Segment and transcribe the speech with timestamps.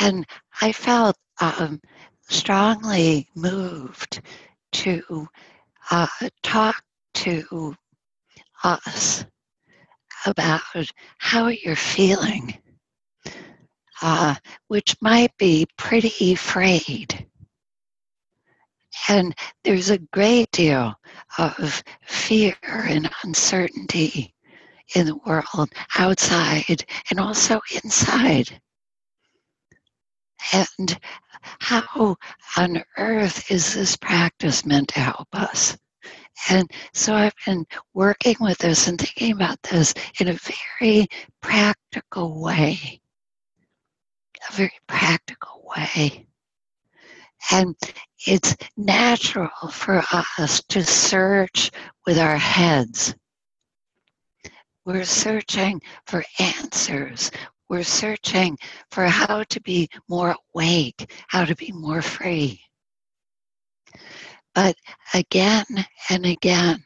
[0.00, 0.26] And
[0.60, 1.80] I felt um,
[2.28, 4.20] strongly moved
[4.72, 5.28] to
[5.90, 6.06] uh,
[6.42, 6.82] talk
[7.14, 7.76] to
[8.64, 9.24] us
[10.26, 10.62] about
[11.18, 12.58] how you're feeling,
[14.00, 14.34] uh,
[14.68, 17.26] which might be pretty frayed.
[19.08, 19.34] And
[19.64, 20.94] there's a great deal
[21.38, 24.34] of fear and uncertainty
[24.94, 28.60] in the world, outside and also inside.
[30.52, 30.98] And
[31.60, 32.16] how
[32.56, 35.76] on earth is this practice meant to help us?
[36.48, 40.38] And so I've been working with this and thinking about this in a
[40.80, 41.06] very
[41.40, 43.00] practical way.
[44.50, 46.26] A very practical way.
[47.50, 47.76] And
[48.26, 51.70] it's natural for us to search
[52.06, 53.14] with our heads.
[54.84, 57.30] We're searching for answers.
[57.72, 58.58] We're searching
[58.90, 62.60] for how to be more awake, how to be more free.
[64.54, 64.76] But
[65.14, 65.64] again
[66.10, 66.84] and again,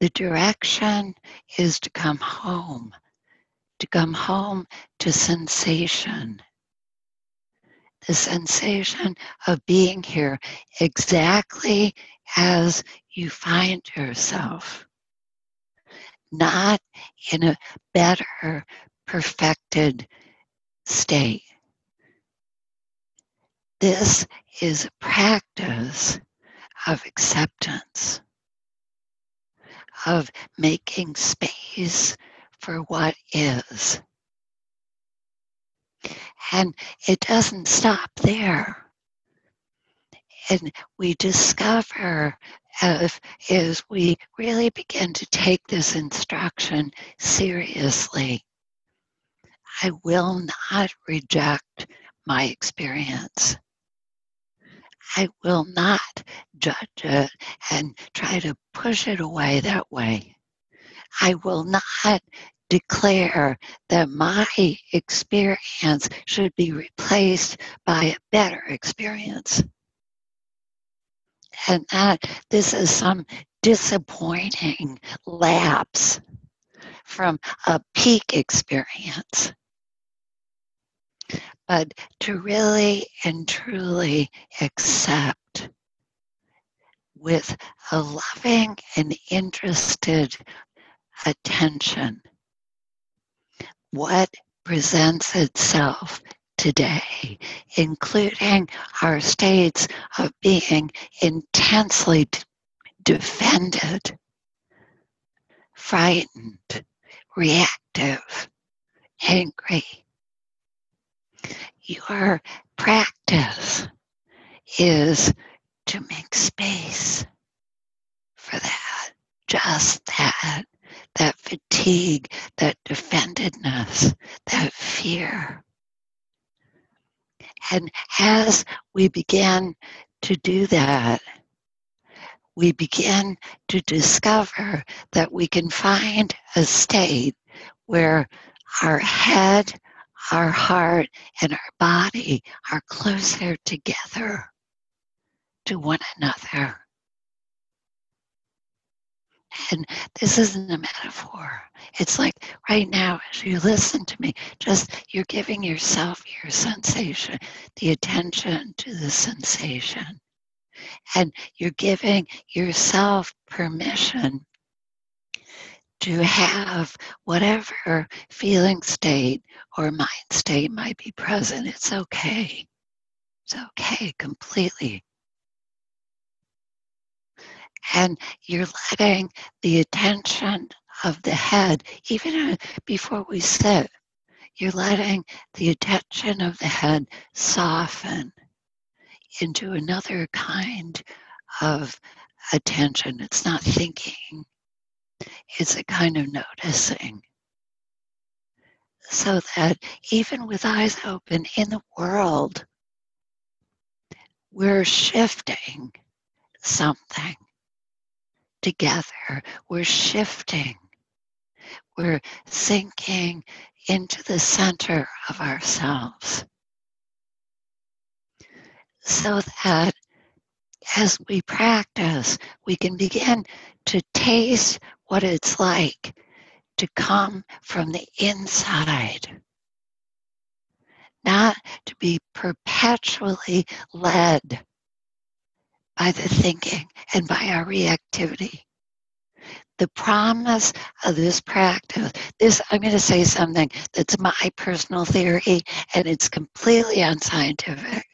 [0.00, 1.14] the direction
[1.56, 2.92] is to come home,
[3.78, 4.66] to come home
[4.98, 6.42] to sensation.
[8.06, 9.14] The sensation
[9.46, 10.38] of being here
[10.78, 11.94] exactly
[12.36, 12.84] as
[13.14, 14.86] you find yourself,
[16.32, 16.82] not
[17.32, 17.56] in a
[17.94, 18.66] better,
[19.06, 20.06] perfected
[20.84, 21.42] state.
[23.80, 24.26] This
[24.60, 26.18] is a practice
[26.86, 28.20] of acceptance,
[30.06, 32.16] of making space
[32.60, 34.00] for what is.
[36.52, 36.74] And
[37.06, 38.90] it doesn't stop there.
[40.48, 42.36] And we discover
[42.80, 48.44] as, as we really begin to take this instruction seriously,
[49.82, 51.86] I will not reject
[52.26, 53.56] my experience.
[55.16, 56.24] I will not
[56.56, 57.30] judge it
[57.70, 60.34] and try to push it away that way.
[61.20, 62.22] I will not
[62.70, 63.58] declare
[63.90, 64.46] that my
[64.92, 69.62] experience should be replaced by a better experience.
[71.68, 73.26] And that this is some
[73.62, 76.20] disappointing lapse
[77.04, 79.52] from a peak experience
[81.68, 85.70] but to really and truly accept
[87.16, 87.56] with
[87.92, 90.36] a loving and interested
[91.24, 92.20] attention
[93.90, 94.28] what
[94.64, 96.20] presents itself
[96.58, 97.38] today,
[97.76, 98.68] including
[99.02, 99.88] our states
[100.18, 100.90] of being
[101.22, 102.28] intensely
[103.02, 104.18] defended,
[105.74, 106.84] frightened,
[107.36, 108.48] reactive,
[109.26, 110.05] angry,
[111.86, 112.42] your
[112.76, 113.86] practice
[114.78, 115.32] is
[115.86, 117.24] to make space
[118.36, 119.12] for that,
[119.46, 120.64] just that,
[121.16, 124.14] that fatigue, that defendedness,
[124.46, 125.64] that fear.
[127.70, 128.64] And as
[128.94, 129.74] we begin
[130.22, 131.20] to do that,
[132.56, 133.36] we begin
[133.68, 134.82] to discover
[135.12, 137.36] that we can find a state
[137.86, 138.28] where
[138.82, 139.78] our head
[140.32, 141.08] our heart
[141.42, 144.44] and our body are closer together
[145.66, 146.76] to one another.
[149.70, 149.86] And
[150.20, 151.62] this isn't a metaphor.
[151.98, 152.34] It's like
[152.68, 157.38] right now, as you listen to me, just you're giving yourself your sensation,
[157.80, 160.20] the attention to the sensation.
[161.14, 164.44] And you're giving yourself permission
[166.00, 169.42] to have whatever feeling state
[169.76, 171.66] or mind state might be present.
[171.66, 172.66] It's okay.
[173.44, 175.02] It's okay completely.
[177.94, 179.30] And you're letting
[179.62, 180.68] the attention
[181.04, 183.88] of the head, even before we sit,
[184.56, 185.24] you're letting
[185.54, 188.32] the attention of the head soften
[189.40, 191.02] into another kind
[191.60, 192.00] of
[192.52, 193.20] attention.
[193.20, 194.44] It's not thinking,
[195.58, 197.22] it's a kind of noticing.
[199.08, 199.78] So that
[200.10, 202.64] even with eyes open in the world,
[204.50, 205.92] we're shifting
[206.62, 207.36] something
[208.62, 209.42] together.
[209.68, 210.74] We're shifting.
[211.96, 213.44] We're sinking
[213.88, 216.44] into the center of ourselves.
[219.00, 219.94] So that
[220.96, 223.44] as we practice, we can begin
[223.86, 226.14] to taste what it's like
[226.78, 229.40] to come from the inside.
[231.24, 231.56] Not
[231.86, 234.64] to be perpetually led
[235.96, 238.60] by the thinking and by our reactivity.
[239.78, 240.72] The promise
[241.04, 245.60] of this practice, this, I'm going to say something that's my personal theory
[245.94, 248.05] and it's completely unscientific.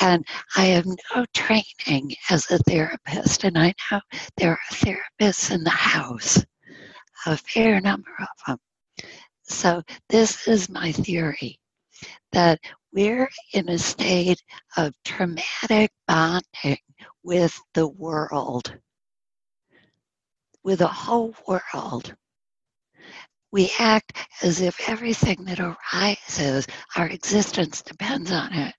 [0.00, 0.24] And
[0.56, 4.00] I have no training as a therapist, and I know
[4.36, 6.44] there are therapists in the house,
[7.26, 8.58] a fair number of them.
[9.44, 11.58] So, this is my theory
[12.32, 12.60] that
[12.92, 14.42] we're in a state
[14.76, 16.78] of traumatic bonding
[17.22, 18.76] with the world,
[20.64, 22.14] with the whole world.
[23.52, 26.66] We act as if everything that arises,
[26.96, 28.74] our existence depends on it,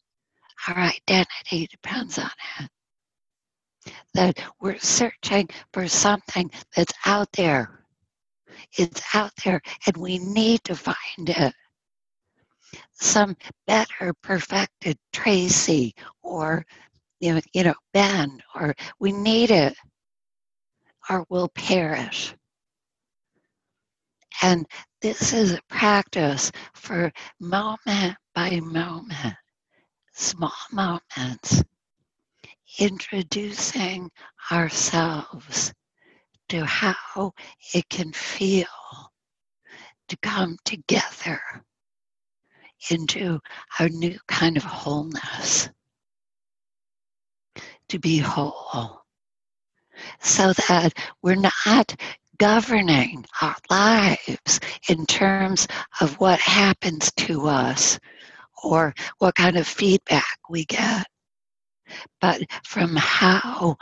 [0.67, 2.29] our identity depends on
[2.59, 2.69] it.
[4.13, 7.85] That we're searching for something that's out there.
[8.77, 11.53] It's out there, and we need to find it
[12.93, 13.35] some
[13.67, 16.65] better perfected Tracy or
[17.19, 19.73] you know, you know, Ben, or we need it,
[21.09, 22.35] or we'll perish.
[24.41, 24.65] And
[25.01, 29.35] this is a practice for moment by moment,
[30.13, 31.63] small moments,
[32.79, 34.09] introducing
[34.51, 35.73] ourselves
[36.49, 37.33] to how
[37.73, 38.67] it can feel
[40.07, 41.39] to come together
[42.89, 43.39] into
[43.79, 45.69] a new kind of wholeness
[47.87, 49.03] to be whole.
[50.19, 51.95] So that we're not
[52.37, 54.59] governing our lives
[54.89, 55.67] in terms
[56.01, 57.99] of what happens to us
[58.63, 61.05] or what kind of feedback we get,
[62.21, 63.77] but from how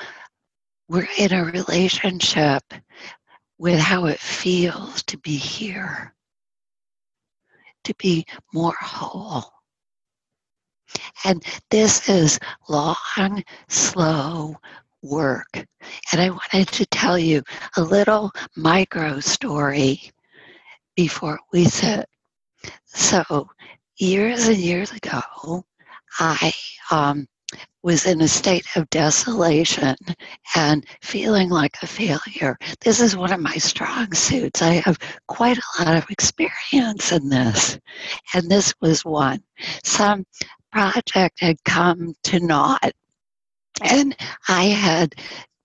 [0.89, 2.63] we're in a relationship
[3.57, 6.13] with how it feels to be here,
[7.83, 9.51] to be more whole.
[11.24, 14.56] And this is long, slow
[15.01, 15.48] work.
[16.12, 17.44] And I wanted to tell you
[17.77, 20.12] a little micro story
[20.95, 22.07] before we sit.
[22.86, 23.48] So,
[24.01, 25.63] years and years ago,
[26.19, 26.51] I
[26.89, 27.27] um,
[27.83, 29.95] was in a state of desolation
[30.56, 32.57] and feeling like a failure.
[32.81, 34.62] This is one of my strong suits.
[34.62, 37.80] I have quite a lot of experience in this,
[38.33, 39.44] and this was one.
[39.83, 40.25] Some
[40.71, 42.94] project had come to naught,
[43.83, 44.15] and
[44.48, 45.13] I had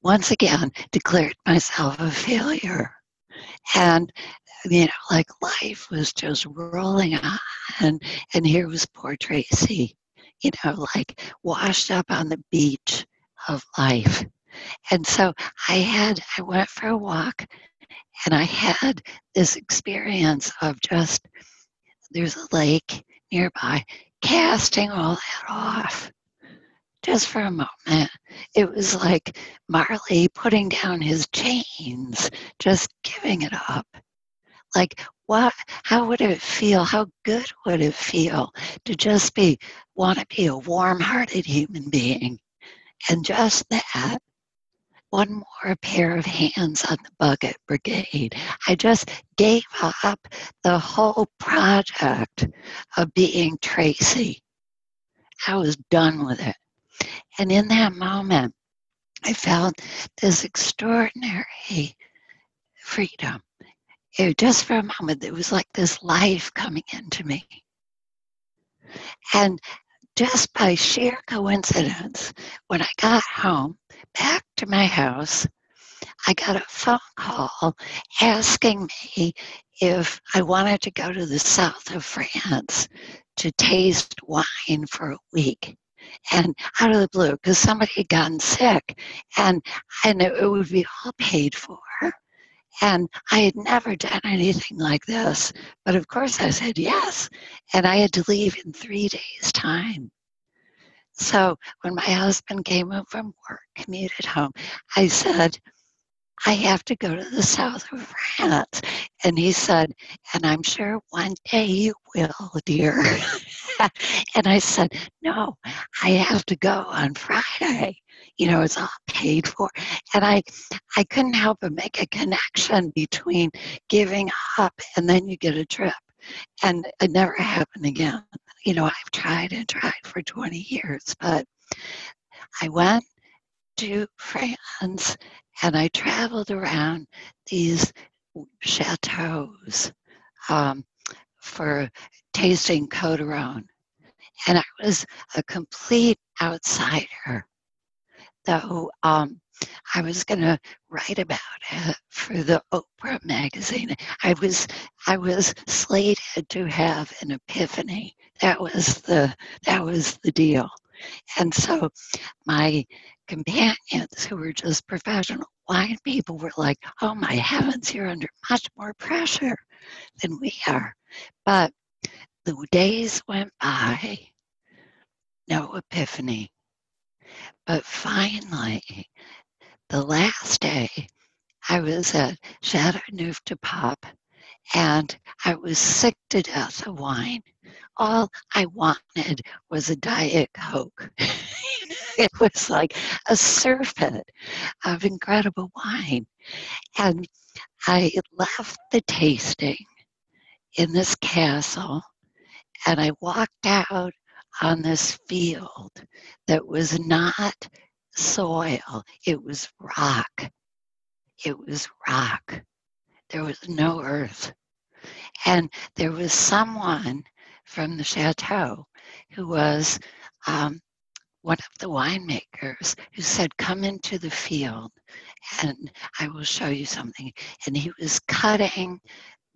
[0.03, 2.93] once again declared myself a failure.
[3.75, 4.13] And
[4.65, 7.39] you know, like life was just rolling on,
[7.81, 8.03] and,
[8.35, 9.97] and here was poor Tracy
[10.43, 13.07] you know, like washed up on the beach
[13.49, 14.25] of life.
[14.91, 15.33] And so
[15.69, 17.47] I had, I went for a walk
[18.25, 19.03] and I had
[19.35, 21.27] this experience of just,
[22.11, 23.85] there's a lake nearby,
[24.23, 26.11] casting all that off
[27.07, 28.11] just for a moment.
[28.57, 29.39] It was like
[29.69, 33.87] Marley putting down his chains, just giving it up.
[34.75, 35.55] Like, what,
[35.85, 36.83] how would it feel?
[36.83, 38.51] How good would it feel
[38.87, 39.57] to just be,
[39.95, 42.41] want to be a warm hearted human being?
[43.09, 44.19] And just that,
[45.11, 48.35] one more pair of hands on the bucket brigade.
[48.67, 49.63] I just gave
[50.03, 50.27] up
[50.65, 52.49] the whole project
[52.97, 54.41] of being Tracy.
[55.47, 56.57] I was done with it.
[57.39, 58.55] And in that moment,
[59.25, 59.75] I felt
[60.21, 61.97] this extraordinary
[62.75, 63.43] freedom
[64.19, 67.47] it, just for a moment, it was like this life coming into me.
[69.35, 69.61] And
[70.17, 72.33] just by sheer coincidence,
[72.69, 73.77] when I got home
[74.19, 75.47] back to my house,
[76.27, 77.77] I got a phone call
[78.23, 79.35] asking me
[79.81, 82.89] if I wanted to go to the south of France
[83.37, 85.77] to taste wine for a week.
[86.33, 88.99] And out of the blue, because somebody had gotten sick,
[89.37, 89.65] and
[90.05, 91.79] and it, it would be all paid for.
[92.83, 95.53] And I had never done anything like this.
[95.85, 97.31] But of course, I said yes.
[97.73, 100.11] And I had to leave in three days' time.
[101.13, 104.53] So when my husband came home from work, commuted home,
[104.97, 105.59] I said,
[106.45, 108.83] I have to go to the south of France.
[109.25, 109.93] And he said,
[110.35, 113.03] And I'm sure one day you will, dear.
[114.35, 115.57] and I said, No,
[116.03, 117.97] I have to go on Friday
[118.39, 119.69] you know it's all paid for
[120.15, 120.43] and i
[120.97, 123.51] i couldn't help but make a connection between
[123.89, 125.95] giving up and then you get a trip
[126.63, 128.23] and it never happened again
[128.65, 131.45] you know i've tried and tried for 20 years but
[132.63, 133.05] i went
[133.77, 135.17] to france
[135.63, 137.07] and i traveled around
[137.51, 137.93] these
[138.61, 139.93] chateaus
[140.49, 140.85] um,
[141.41, 141.89] for
[142.33, 143.65] tasting Rhône
[144.47, 145.07] And I was
[145.37, 147.47] a complete outsider.
[148.45, 149.41] Though um,
[149.95, 150.59] I was going to
[150.91, 151.39] write about
[151.71, 153.95] it for the Oprah magazine.
[154.23, 154.67] I was
[155.07, 158.15] I was slated to have an epiphany.
[158.41, 160.69] That was the that was the deal.
[161.39, 161.91] And so
[162.47, 162.85] my
[163.27, 168.67] companions who were just professional wine people were like, oh my heavens, you're under much
[168.77, 169.57] more pressure
[170.23, 170.95] than we are.
[171.45, 171.73] But
[172.45, 174.19] the days went by,
[175.49, 176.51] no epiphany.
[177.67, 178.83] But finally,
[179.89, 180.89] the last day,
[181.69, 184.07] I was at Chateau Neuf du Pape
[184.75, 187.43] and I was sick to death of wine.
[187.97, 189.41] All I wanted
[189.71, 191.11] was a Diet Coke.
[192.19, 192.97] it was like
[193.29, 194.25] a surfeit
[194.85, 196.27] of incredible wine.
[196.99, 197.27] And
[197.87, 199.85] I left the tasting
[200.77, 202.03] in this castle
[202.87, 204.13] and I walked out
[204.63, 205.93] on this field
[206.47, 207.69] that was not
[208.15, 209.69] soil, it was
[209.99, 210.51] rock.
[211.45, 212.63] It was rock.
[213.29, 214.53] There was no earth.
[215.45, 217.23] And there was someone
[217.65, 218.87] from the chateau
[219.33, 219.99] who was
[220.47, 220.81] um,
[221.47, 224.91] one of the winemakers who said, Come into the field
[225.63, 227.33] and I will show you something.
[227.67, 229.01] And he was cutting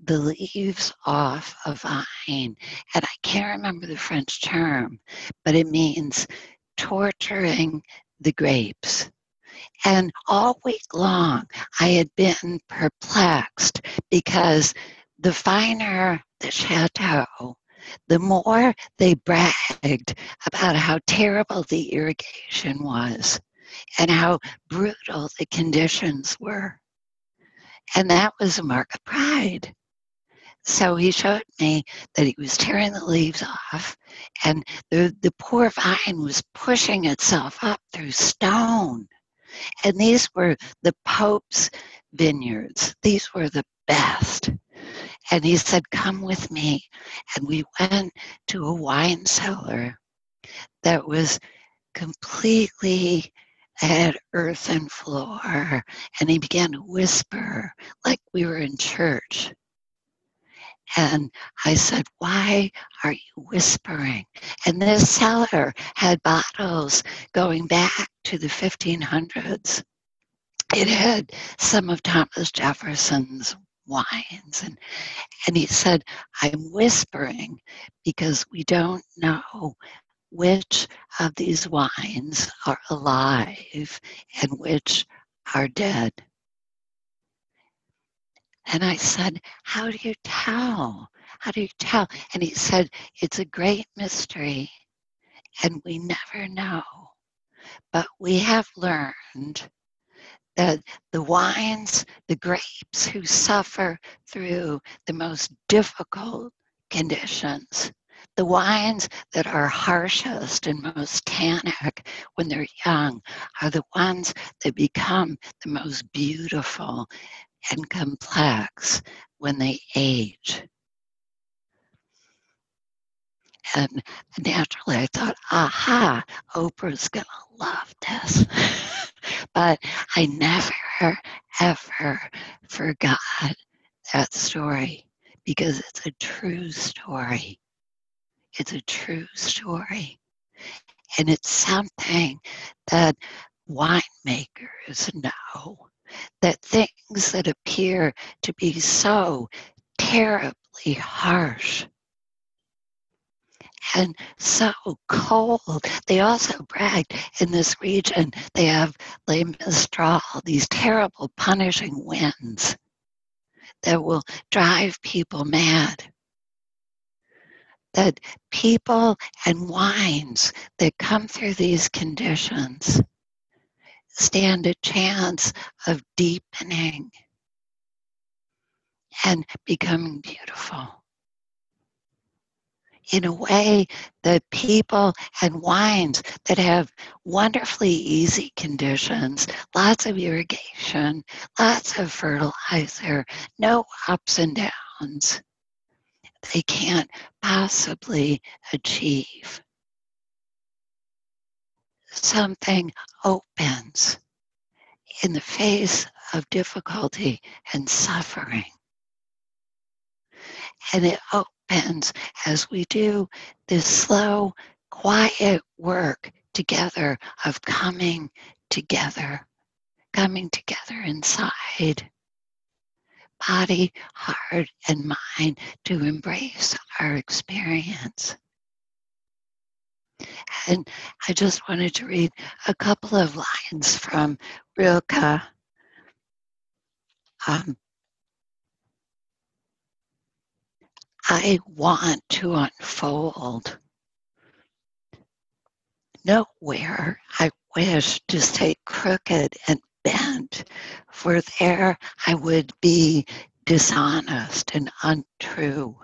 [0.05, 2.05] the leaves off a vine.
[2.29, 5.01] And I can't remember the French term,
[5.45, 6.29] but it means
[6.77, 7.83] torturing
[8.21, 9.11] the grapes.
[9.85, 11.43] And all week long,
[11.81, 13.81] I had been perplexed
[14.13, 14.75] because
[15.19, 17.57] the finer the chateau,
[18.09, 20.15] the more they bragged
[20.47, 23.41] about how terrible the irrigation was
[23.99, 26.81] and how brutal the conditions were.
[27.95, 29.75] And that was a mark of pride.
[30.65, 33.97] So he showed me that he was tearing the leaves off,
[34.45, 39.09] and the, the poor vine was pushing itself up through stone.
[39.85, 41.71] And these were the Pope's
[42.13, 44.51] vineyards, these were the best.
[45.31, 46.83] And he said, Come with me.
[47.37, 48.13] And we went
[48.49, 49.99] to a wine cellar
[50.83, 51.39] that was
[51.95, 53.33] completely
[53.75, 55.83] had earthen floor.
[56.21, 57.73] And he began to whisper
[58.05, 59.53] like we were in church.
[60.97, 61.31] And
[61.65, 62.71] I said, Why
[63.05, 64.25] are you whispering?
[64.67, 69.83] And this cellar had bottles going back to the 1500s.
[70.75, 73.57] It had some of Thomas Jefferson's
[73.91, 74.63] wines.
[74.65, 74.79] And,
[75.47, 76.05] and he said,
[76.43, 77.59] I'm whispering
[78.05, 79.75] because we don't know
[80.31, 80.87] which
[81.19, 84.01] of these wines are alive
[84.43, 85.05] and which
[85.55, 86.13] are dead.
[88.73, 91.09] And I said, How do you tell?
[91.41, 92.07] How do you tell?
[92.33, 92.89] And he said,
[93.21, 94.71] It's a great mystery,
[95.65, 96.83] and we never know.
[97.93, 99.69] But we have learned
[100.57, 100.81] that
[101.13, 103.99] the wines, the grapes who suffer
[104.31, 106.53] through the most difficult
[106.91, 107.93] conditions,
[108.37, 113.21] the wines that are harshest and most tannic when they're young,
[113.63, 117.07] are the ones that become the most beautiful
[117.71, 119.03] and complex
[119.39, 120.65] when they age.
[123.75, 124.03] And
[124.39, 126.25] naturally, I thought, aha,
[126.55, 128.45] Oprah's going to love this.
[129.55, 129.79] but
[130.17, 131.19] I never,
[131.61, 132.21] ever
[132.69, 133.19] forgot
[134.13, 135.07] that story
[135.45, 137.59] because it's a true story.
[138.59, 140.19] It's a true story.
[141.19, 142.39] And it's something
[142.91, 143.17] that
[143.69, 145.79] winemakers know
[146.43, 148.13] that things that appear
[148.43, 149.49] to be so
[149.99, 151.87] terribly harsh
[153.95, 154.73] and so
[155.09, 155.85] cold.
[156.07, 158.97] They also bragged in this region, they have
[159.27, 162.77] Les Mistral, these terrible punishing winds
[163.83, 166.13] that will drive people mad.
[167.95, 168.21] That
[168.51, 173.01] people and wines that come through these conditions
[174.09, 175.53] stand a chance
[175.87, 177.11] of deepening
[179.25, 181.00] and becoming beautiful
[183.13, 183.87] in a way
[184.23, 185.13] that people
[185.43, 186.93] and wines that have
[187.25, 191.23] wonderfully easy conditions, lots of irrigation,
[191.59, 193.25] lots of fertilizer,
[193.59, 195.43] no ups and downs,
[196.53, 197.11] they can't
[197.43, 198.41] possibly
[198.73, 199.61] achieve
[202.13, 202.93] something
[203.25, 204.19] opens
[205.23, 207.41] in the face of difficulty
[207.73, 208.65] and suffering.
[210.93, 211.21] And it
[211.71, 212.13] happens
[212.47, 213.29] as we do
[213.69, 214.53] this slow,
[214.91, 218.29] quiet work together of coming
[218.71, 219.47] together,
[220.13, 222.11] coming together inside
[223.49, 228.37] body, heart, and mind to embrace our experience.
[230.69, 230.87] And
[231.27, 232.31] I just wanted to read
[232.69, 234.37] a couple of lines from
[234.77, 235.41] Rilke.
[237.47, 237.77] Um,
[241.33, 243.79] I want to unfold.
[246.25, 250.65] Nowhere I wish to stay crooked and bent,
[251.13, 251.97] for there
[252.27, 253.27] I would be
[253.65, 255.97] dishonest and untrue.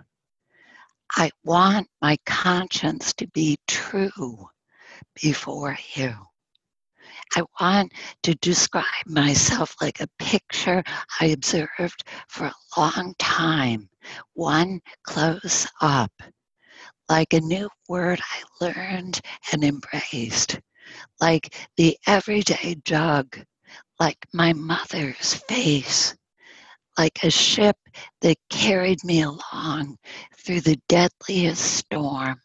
[1.17, 4.49] I want my conscience to be true
[5.21, 6.15] before you.
[7.35, 7.93] I want
[8.23, 10.85] to describe myself like a picture
[11.21, 13.91] I observed for a long time,
[14.35, 16.13] one close up,
[17.09, 19.21] like a new word I learned
[19.53, 20.61] and embraced,
[21.21, 23.39] like the everyday jug,
[23.99, 26.15] like my mother's face,
[26.99, 27.77] like a ship
[28.23, 29.97] that carried me along
[30.39, 32.41] through the deadliest storm.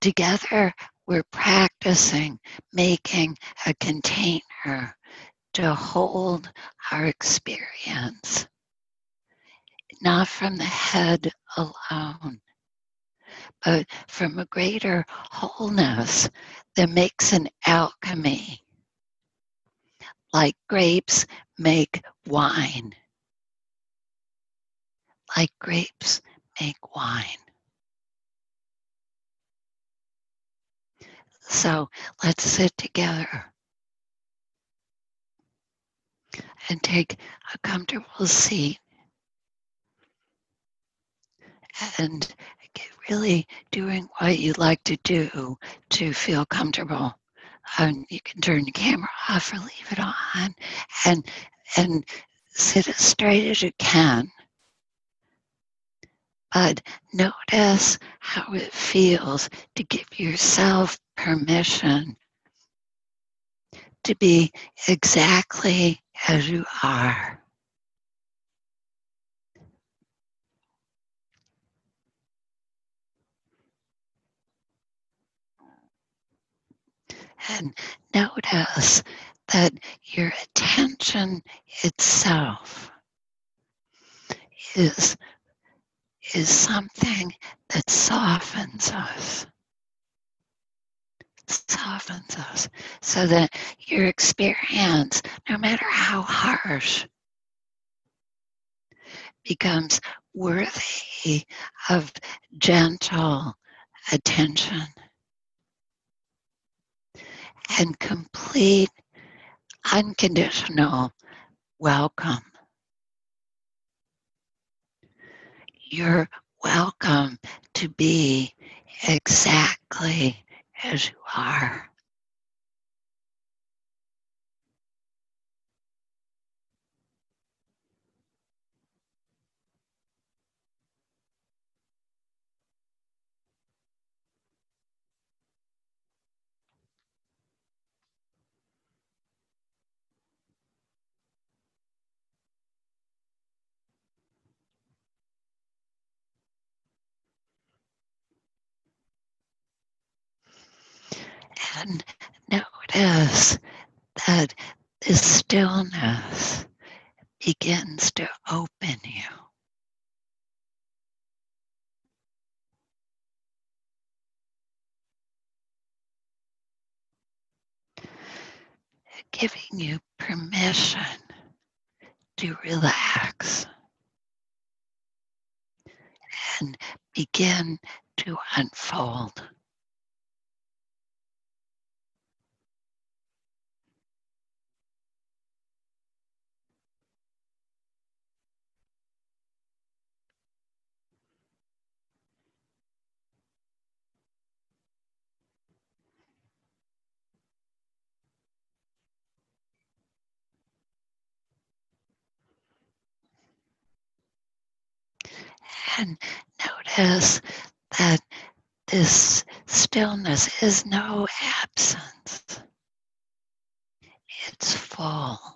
[0.00, 0.72] Together,
[1.06, 2.38] we're practicing
[2.72, 4.95] making a container
[5.56, 6.52] to hold
[6.92, 8.46] our experience,
[10.02, 12.42] not from the head alone,
[13.64, 16.28] but from a greater wholeness
[16.76, 18.60] that makes an alchemy.
[20.30, 21.24] Like grapes
[21.56, 22.94] make wine.
[25.34, 26.20] Like grapes
[26.60, 27.24] make wine.
[31.40, 31.88] So
[32.22, 33.54] let's sit together
[36.68, 37.16] and take
[37.54, 38.78] a comfortable seat
[41.98, 42.34] and
[42.74, 45.56] get really doing what you like to do
[45.90, 47.14] to feel comfortable.
[47.78, 50.54] Um, you can turn the camera off or leave it on
[51.04, 51.26] and
[51.76, 52.04] and
[52.48, 54.30] sit as straight as you can.
[56.52, 56.80] But
[57.12, 62.16] notice how it feels to give yourself permission
[64.04, 64.52] to be
[64.88, 67.40] exactly as you are.
[77.48, 77.74] And
[78.12, 79.02] notice
[79.52, 81.42] that your attention
[81.84, 82.90] itself
[84.74, 85.16] is,
[86.34, 87.32] is something
[87.68, 89.46] that softens us
[91.48, 92.68] softens us
[93.00, 97.06] so that your experience, no matter how harsh,
[99.44, 100.00] becomes
[100.34, 101.44] worthy
[101.88, 102.12] of
[102.58, 103.54] gentle
[104.12, 104.82] attention
[107.78, 108.90] and complete
[109.92, 111.12] unconditional
[111.78, 112.42] welcome.
[115.90, 116.28] You're
[116.64, 117.38] welcome
[117.74, 118.52] to be
[119.08, 120.44] exactly
[120.84, 121.90] as you are.
[151.78, 152.02] And
[152.50, 153.58] notice
[154.26, 154.54] that
[155.02, 156.66] this stillness
[157.44, 159.22] begins to open you.
[169.32, 171.00] Giving you permission
[172.38, 173.66] to relax
[176.60, 176.78] and
[177.14, 177.78] begin
[178.18, 179.42] to unfold.
[205.98, 206.18] And
[206.66, 207.40] notice
[207.98, 208.20] that
[208.88, 211.26] this stillness is no
[211.62, 212.60] absence,
[214.48, 215.55] it's full.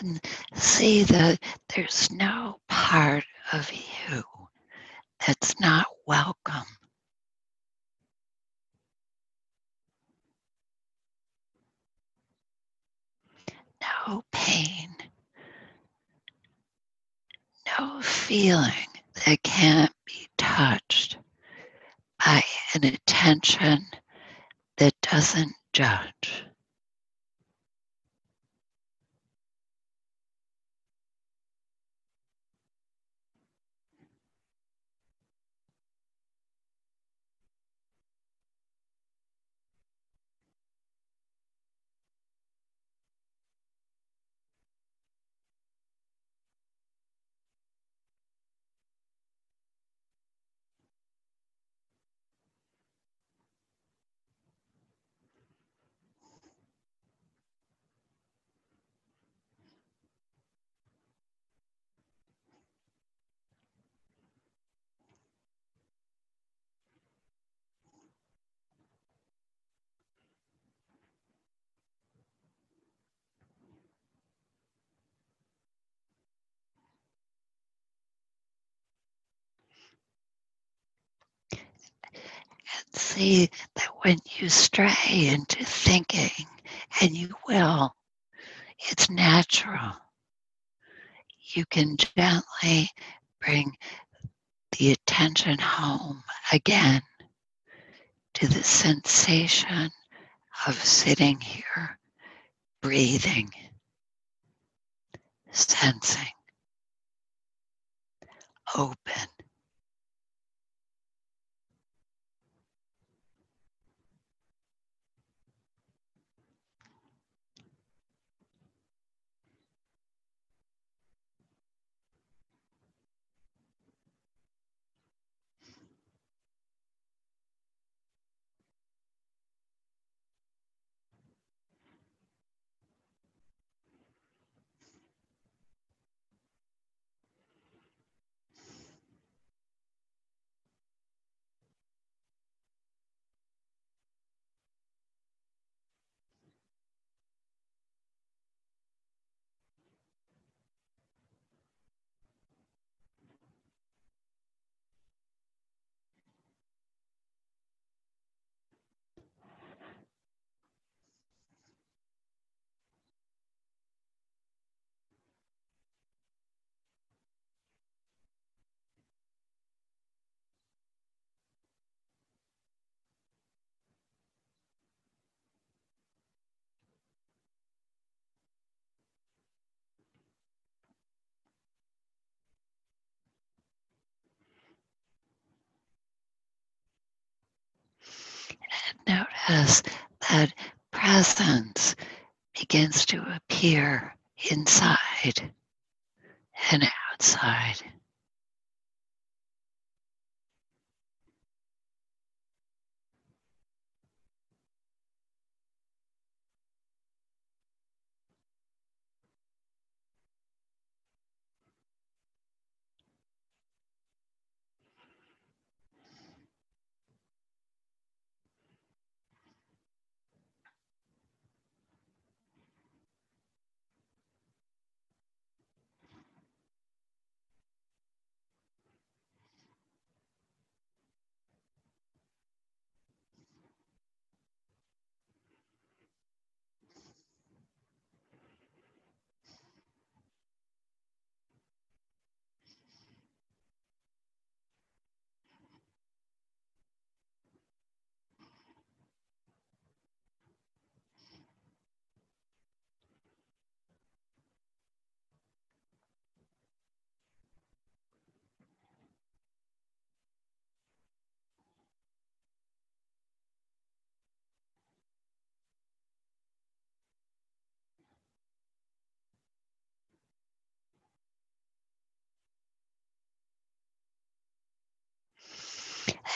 [0.00, 0.20] And
[0.54, 1.40] see that
[1.74, 4.22] there's no part of you
[5.26, 6.64] that's not welcome.
[13.80, 14.94] No pain,
[17.78, 18.72] no feeling
[19.26, 21.18] that can't be touched
[22.24, 22.42] by
[22.74, 23.86] an attention
[24.76, 26.47] that doesn't judge.
[82.76, 86.46] And see that when you stray into thinking,
[87.00, 87.94] and you will,
[88.90, 89.92] it's natural.
[91.54, 92.90] You can gently
[93.40, 93.76] bring
[94.78, 97.02] the attention home again
[98.34, 99.90] to the sensation
[100.66, 101.98] of sitting here,
[102.82, 103.50] breathing,
[105.50, 106.32] sensing,
[108.76, 109.37] open.
[189.48, 189.82] Notice
[190.28, 190.52] that
[190.92, 191.94] presence
[192.58, 194.14] begins to appear
[194.50, 195.52] inside
[196.70, 197.82] and outside.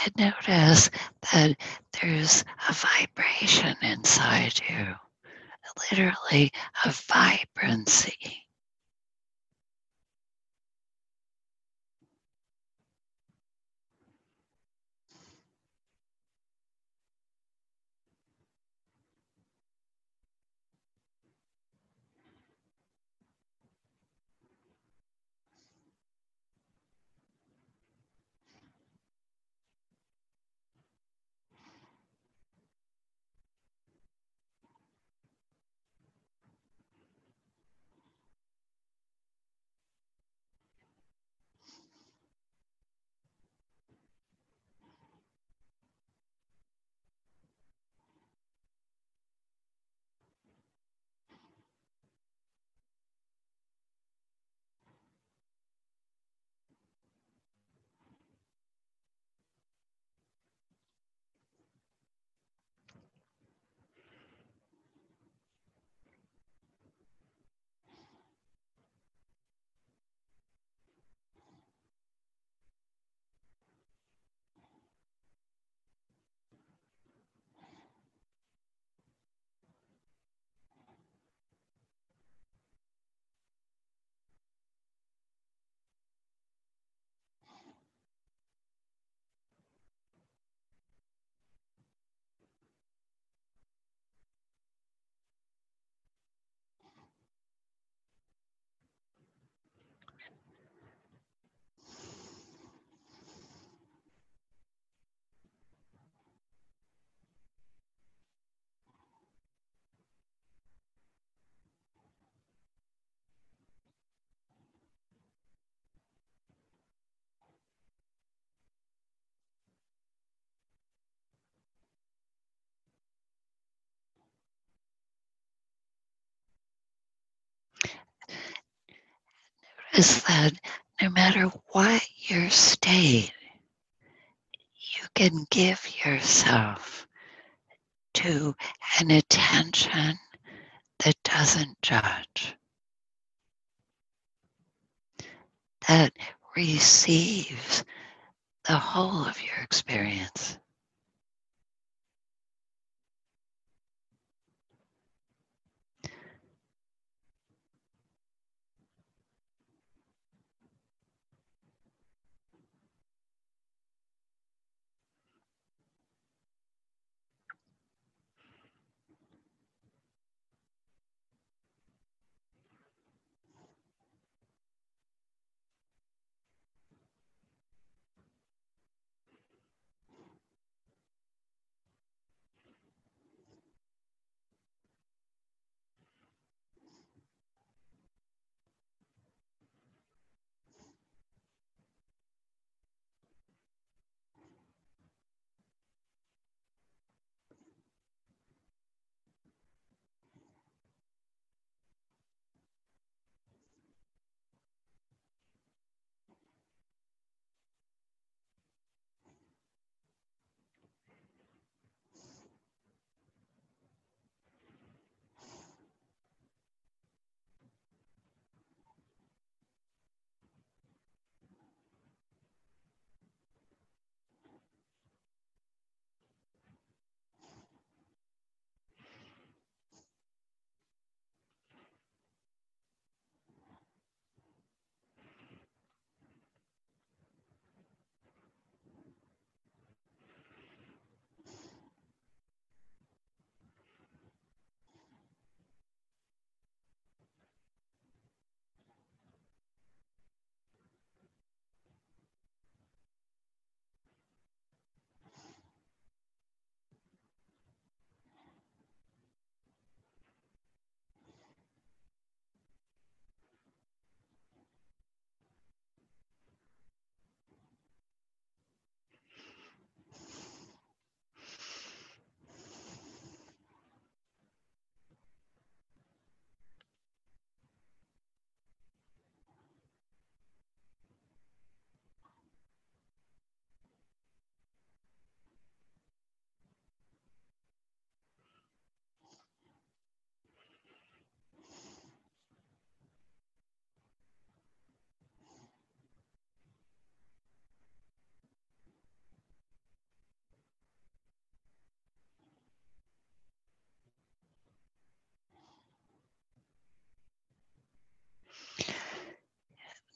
[0.04, 0.90] And notice
[1.32, 1.56] that
[2.00, 4.94] there's a vibration inside you,
[5.90, 6.50] literally
[6.84, 8.42] a vibrancy.
[129.94, 130.52] Is that
[131.00, 133.32] no matter what your state,
[134.96, 137.06] you can give yourself
[138.14, 138.54] to
[139.00, 140.18] an attention
[141.04, 142.54] that doesn't judge,
[145.88, 146.12] that
[146.56, 147.84] receives
[148.64, 150.58] the whole of your experience.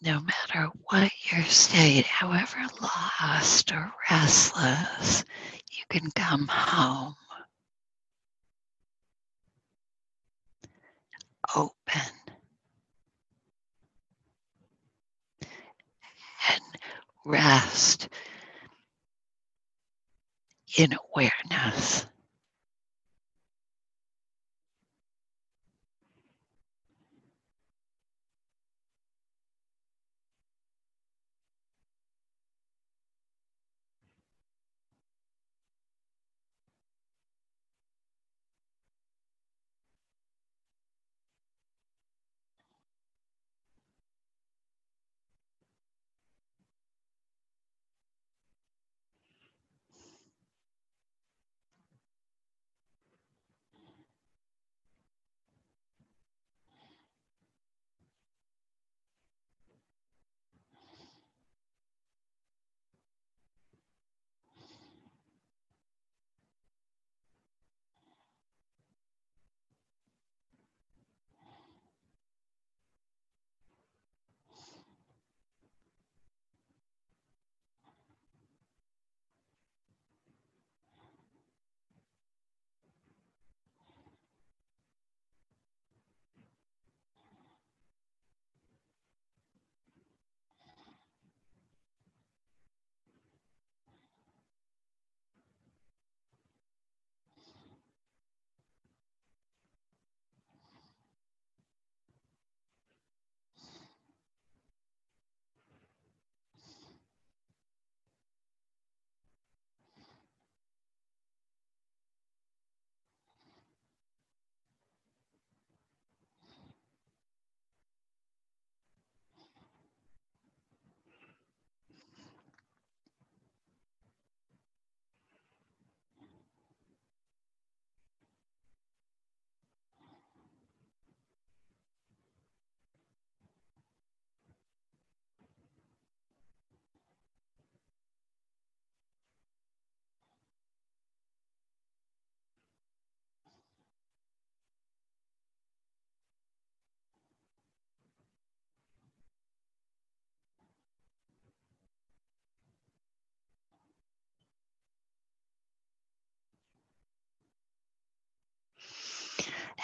[0.03, 5.25] No matter what your state, however lost or restless,
[5.71, 7.15] you can come home
[11.55, 12.03] open
[16.51, 16.61] and
[17.25, 18.09] rest
[20.77, 22.07] in awareness.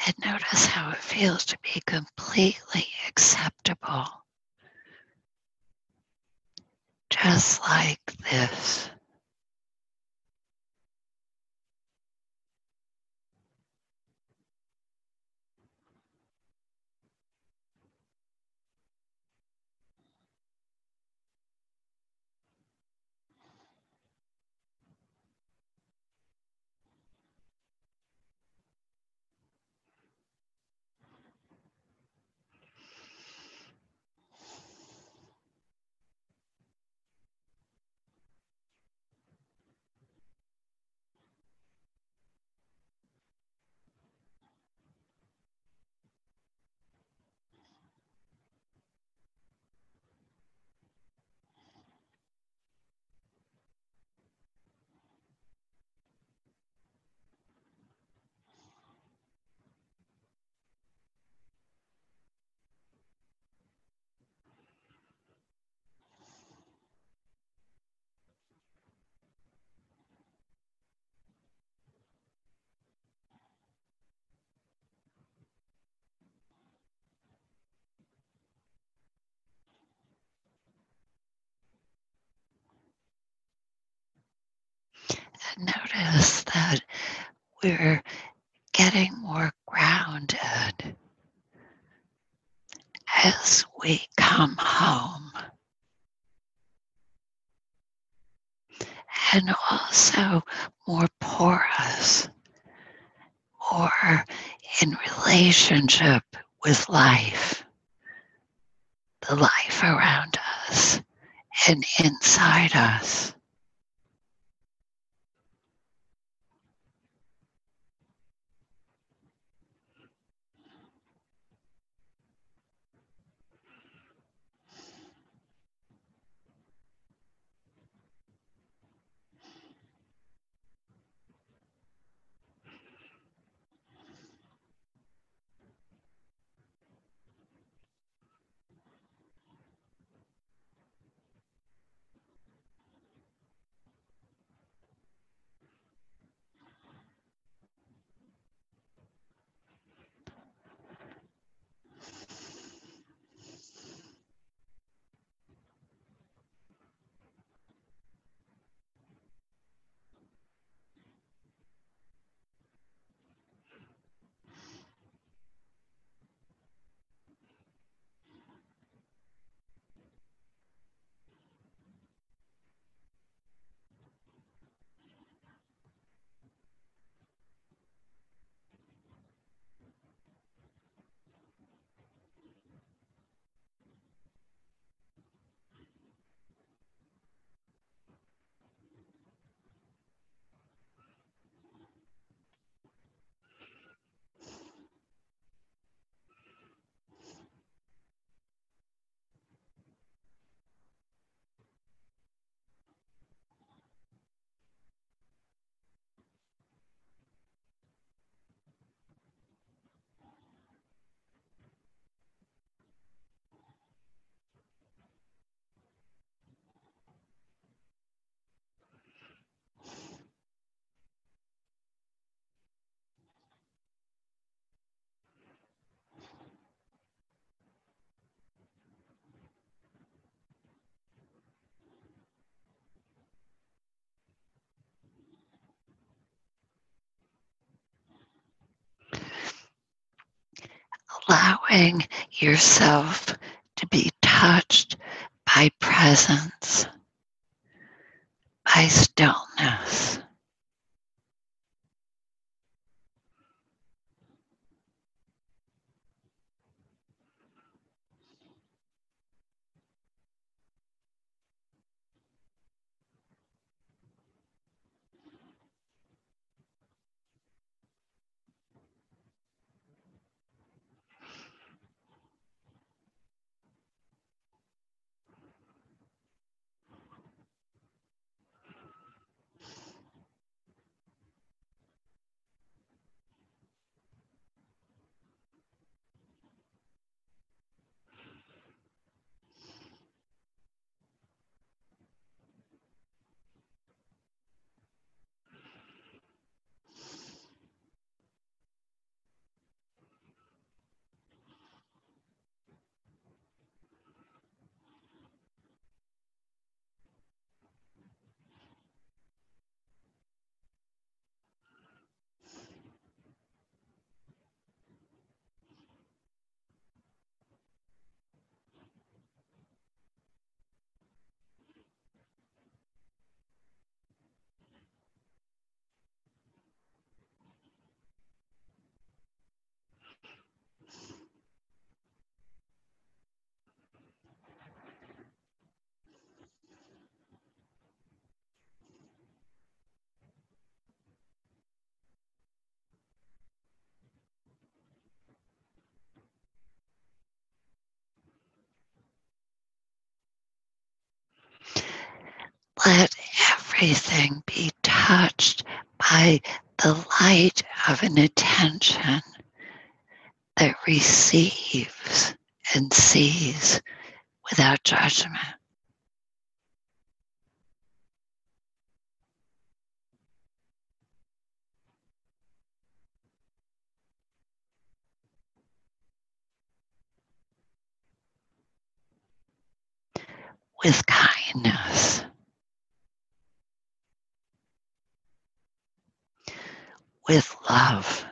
[0.05, 4.07] And notice how it feels to be completely acceptable.
[7.11, 8.91] Just like this.
[85.59, 86.81] Notice that
[87.63, 88.03] we're
[88.73, 90.97] getting more grounded
[93.25, 95.31] as we come home.
[99.35, 100.43] And also
[100.87, 102.29] more porous
[103.73, 103.91] or
[104.83, 106.23] in relationship
[106.65, 107.65] with life,
[109.29, 110.39] the life around
[110.69, 111.01] us
[111.69, 113.35] and inside us.
[241.33, 243.35] Allowing yourself
[243.77, 244.97] to be touched
[245.47, 246.87] by presence,
[248.65, 250.12] by stillness.
[352.87, 353.15] Let
[353.53, 355.65] everything be touched
[355.99, 356.41] by
[356.83, 359.21] the light of an attention
[360.57, 362.35] that receives
[362.75, 363.81] and sees
[364.51, 365.39] without judgment.
[380.85, 382.25] With kindness.
[387.29, 388.27] With love.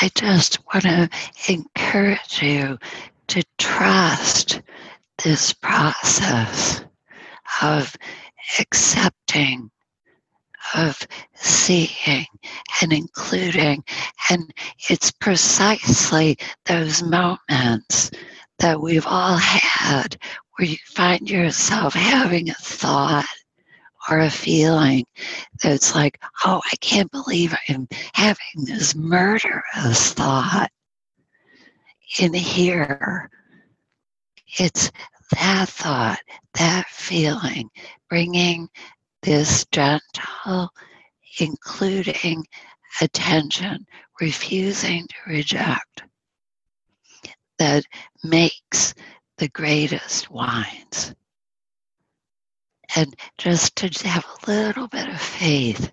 [0.00, 1.08] I just want to
[1.48, 2.78] encourage you
[3.28, 4.60] to trust
[5.22, 6.84] this process
[7.62, 7.94] of
[8.58, 9.70] accepting,
[10.74, 10.98] of
[11.34, 12.26] seeing
[12.82, 13.84] and including.
[14.30, 14.52] And
[14.88, 18.10] it's precisely those moments
[18.58, 20.16] that we've all had
[20.56, 23.26] where you find yourself having a thought
[24.10, 25.04] or a feeling
[25.62, 30.70] that's like, oh, I can't believe I'm having this murderous thought
[32.18, 33.30] in here.
[34.58, 34.90] It's
[35.32, 36.20] that thought,
[36.54, 37.70] that feeling,
[38.08, 38.68] bringing
[39.22, 40.70] this gentle,
[41.40, 42.44] including
[43.00, 43.86] attention,
[44.20, 46.02] refusing to reject,
[47.58, 47.84] that
[48.22, 48.94] makes
[49.38, 51.14] the greatest wines
[52.96, 55.92] and just to have a little bit of faith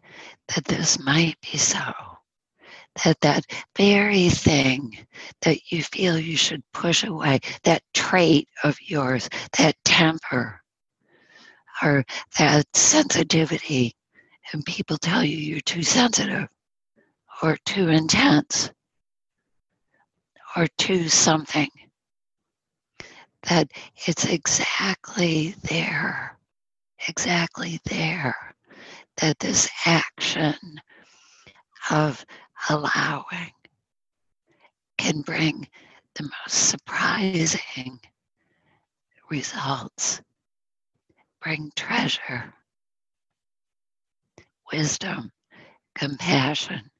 [0.49, 1.81] that this might be so.
[3.03, 3.45] That that
[3.77, 4.97] very thing
[5.41, 10.61] that you feel you should push away, that trait of yours, that temper,
[11.81, 12.05] or
[12.37, 13.95] that sensitivity,
[14.51, 16.49] and people tell you you're too sensitive,
[17.41, 18.69] or too intense,
[20.57, 21.69] or too something,
[23.43, 23.71] that
[24.05, 26.37] it's exactly there
[27.07, 28.35] exactly there
[29.17, 30.55] that this action
[31.89, 32.25] of
[32.69, 33.51] allowing
[34.97, 35.67] can bring
[36.15, 37.99] the most surprising
[39.29, 40.21] results,
[41.41, 42.53] bring treasure,
[44.71, 45.31] wisdom,
[45.95, 46.91] compassion.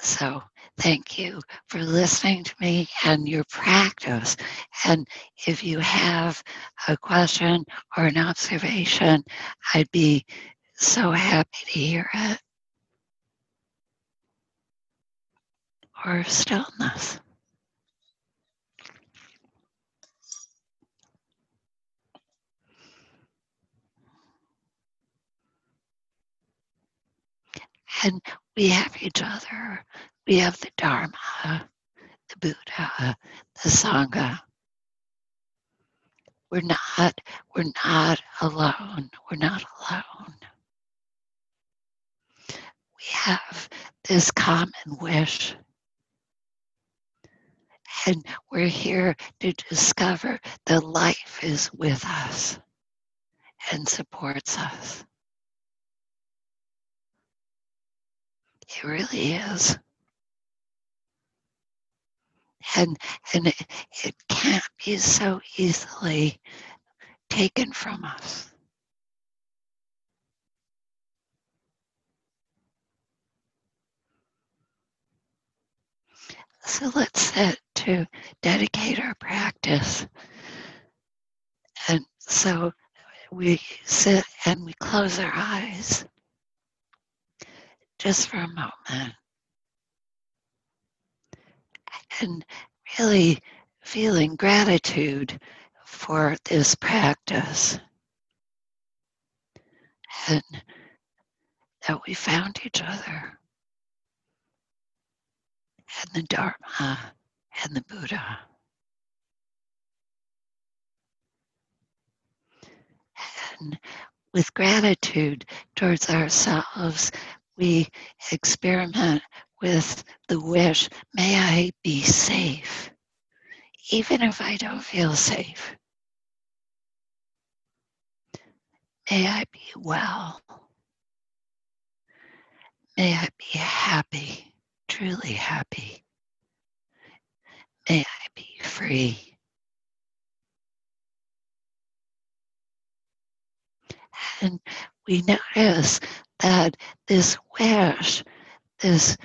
[0.00, 0.42] So
[0.78, 4.36] Thank you for listening to me and your practice.
[4.84, 5.06] And
[5.46, 6.42] if you have
[6.88, 7.64] a question
[7.96, 9.22] or an observation,
[9.72, 10.26] I'd be
[10.74, 12.40] so happy to hear it.
[16.04, 17.20] Or stillness.
[28.02, 28.20] And
[28.56, 29.82] we have each other
[30.26, 31.68] we have the Dharma,
[32.28, 33.16] the Buddha,
[33.62, 34.40] the Sangha.
[36.50, 37.20] We're not,
[37.54, 39.10] we're not alone.
[39.30, 40.34] We're not alone.
[42.50, 43.68] We have
[44.04, 45.56] this common wish.
[48.06, 52.58] And we're here to discover that life is with us
[53.72, 55.04] and supports us.
[58.62, 59.78] It really is
[62.76, 62.96] and
[63.34, 63.66] and it,
[64.04, 66.40] it can't be so easily
[67.28, 68.50] taken from us.
[76.66, 78.06] So let's set to
[78.42, 80.06] dedicate our practice.
[81.88, 82.72] And so
[83.30, 86.06] we sit and we close our eyes
[87.98, 89.14] just for a moment.
[92.20, 92.44] And
[92.98, 93.40] really
[93.82, 95.38] feeling gratitude
[95.84, 97.78] for this practice.
[100.28, 100.42] And
[101.86, 103.38] that we found each other
[106.00, 106.98] and the Dharma
[107.62, 108.38] and the Buddha.
[113.60, 113.78] And
[114.32, 115.44] with gratitude
[115.76, 117.12] towards ourselves,
[117.56, 117.88] we
[118.32, 119.22] experiment
[119.64, 122.90] with the wish, may I be safe,
[123.90, 125.74] even if I don't feel safe.
[129.10, 130.40] May I be well.
[132.96, 134.54] May I be happy
[134.94, 136.04] truly happy.
[137.88, 139.38] May I be free.
[144.40, 144.60] And
[145.08, 145.98] we notice
[146.38, 146.76] that
[147.08, 148.22] this wish,
[148.78, 149.16] this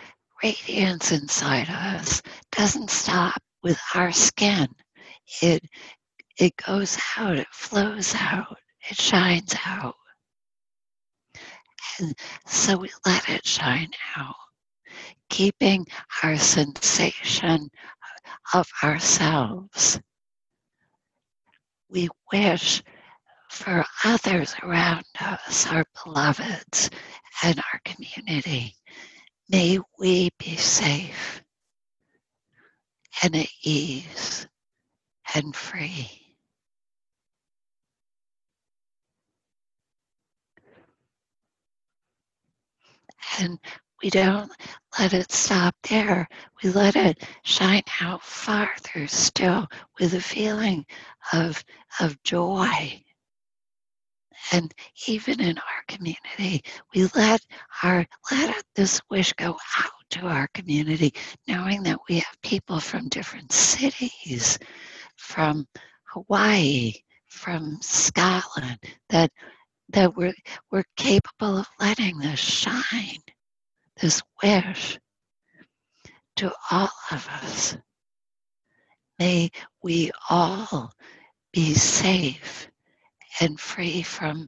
[0.44, 2.22] radiance inside us,
[2.52, 4.68] doesn't stop with our skin.
[5.42, 5.64] It,
[6.40, 8.58] it goes out, it flows out,
[8.90, 9.96] it shines out.
[12.00, 12.14] And
[12.46, 14.36] so we let it shine out
[15.30, 15.86] keeping
[16.24, 17.70] our sensation
[18.54, 20.00] of ourselves.
[21.90, 22.84] We wish
[23.50, 26.90] for others around us, our beloveds,
[27.44, 28.76] and our community.
[29.50, 31.44] May we be safe
[33.24, 34.48] and at ease
[35.34, 36.36] and free.
[43.40, 43.60] And
[44.04, 44.52] we don't
[45.00, 46.28] let it stop there.
[46.64, 49.68] We let it shine out farther still
[50.00, 50.86] with a feeling
[51.34, 51.64] of,
[52.00, 53.04] of joy.
[54.52, 54.74] And
[55.08, 56.64] even in our community,
[56.94, 57.46] we let
[57.84, 61.14] our let this wish go out to our community,
[61.48, 64.58] knowing that we have people from different cities,
[65.18, 65.68] from
[66.06, 66.94] Hawaii,
[67.28, 68.80] from Scotland,
[69.10, 69.32] that
[69.90, 70.34] that we're
[70.72, 73.22] we're capable of letting this shine
[74.02, 75.00] this wish
[76.38, 77.78] to all of us.
[79.18, 79.52] May
[79.84, 80.94] we all
[81.52, 82.70] be safe
[83.40, 84.48] and free from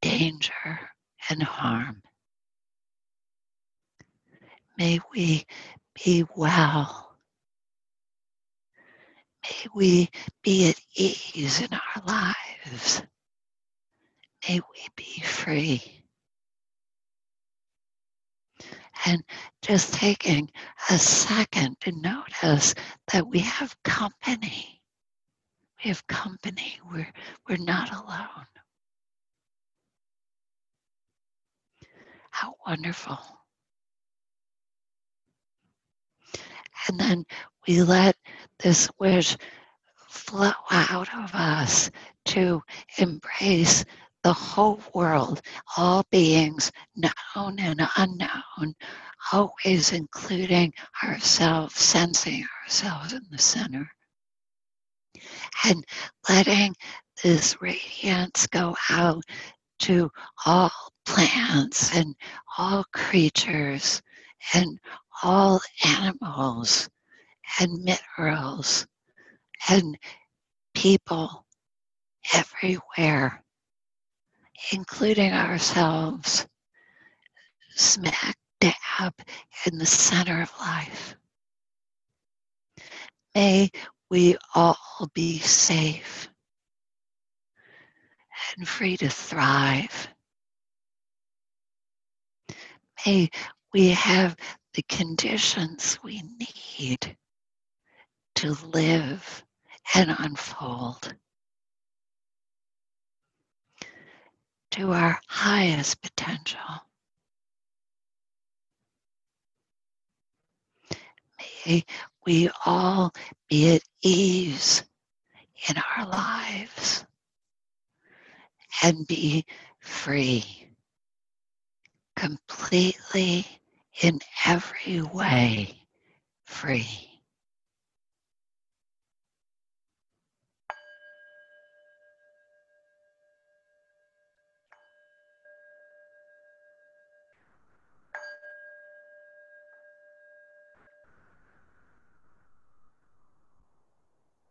[0.00, 0.80] danger
[1.30, 2.02] and harm.
[4.78, 5.44] May we
[5.94, 7.16] be well.
[9.44, 10.10] May we
[10.42, 13.02] be at ease in our lives.
[14.48, 16.02] May we be free
[19.06, 19.22] and
[19.62, 20.50] just taking
[20.90, 22.74] a second to notice
[23.12, 24.81] that we have company.
[25.82, 26.78] We have company.
[26.92, 27.12] We're,
[27.48, 28.46] we're not alone.
[32.30, 33.18] How wonderful.
[36.88, 37.24] And then
[37.66, 38.16] we let
[38.58, 39.36] this wish
[40.08, 41.90] flow out of us
[42.26, 42.62] to
[42.98, 43.84] embrace
[44.22, 45.42] the whole world,
[45.76, 48.74] all beings, known and unknown,
[49.32, 50.72] always including
[51.02, 53.90] ourselves, sensing ourselves in the center.
[55.64, 55.84] And
[56.28, 56.74] letting
[57.22, 59.22] this radiance go out
[59.80, 60.10] to
[60.46, 60.70] all
[61.04, 62.14] plants and
[62.58, 64.02] all creatures
[64.54, 64.78] and
[65.22, 66.88] all animals
[67.60, 68.86] and minerals
[69.68, 69.98] and
[70.74, 71.46] people
[72.34, 73.42] everywhere
[74.70, 76.46] including ourselves,
[77.74, 79.12] smack dab
[79.66, 81.16] in the center of life.
[83.34, 83.70] May
[84.12, 84.76] we all
[85.14, 86.28] be safe
[88.58, 90.08] and free to thrive.
[93.06, 93.30] May
[93.72, 94.36] we have
[94.74, 97.16] the conditions we need
[98.34, 99.42] to live
[99.94, 101.14] and unfold.
[104.72, 106.58] to our highest potential.
[111.66, 111.84] May
[112.24, 113.12] we all
[113.48, 114.84] be at ease
[115.68, 117.04] in our lives
[118.82, 119.44] and be
[119.80, 120.68] free
[122.16, 123.46] completely
[124.02, 125.76] in every way
[126.44, 127.11] free.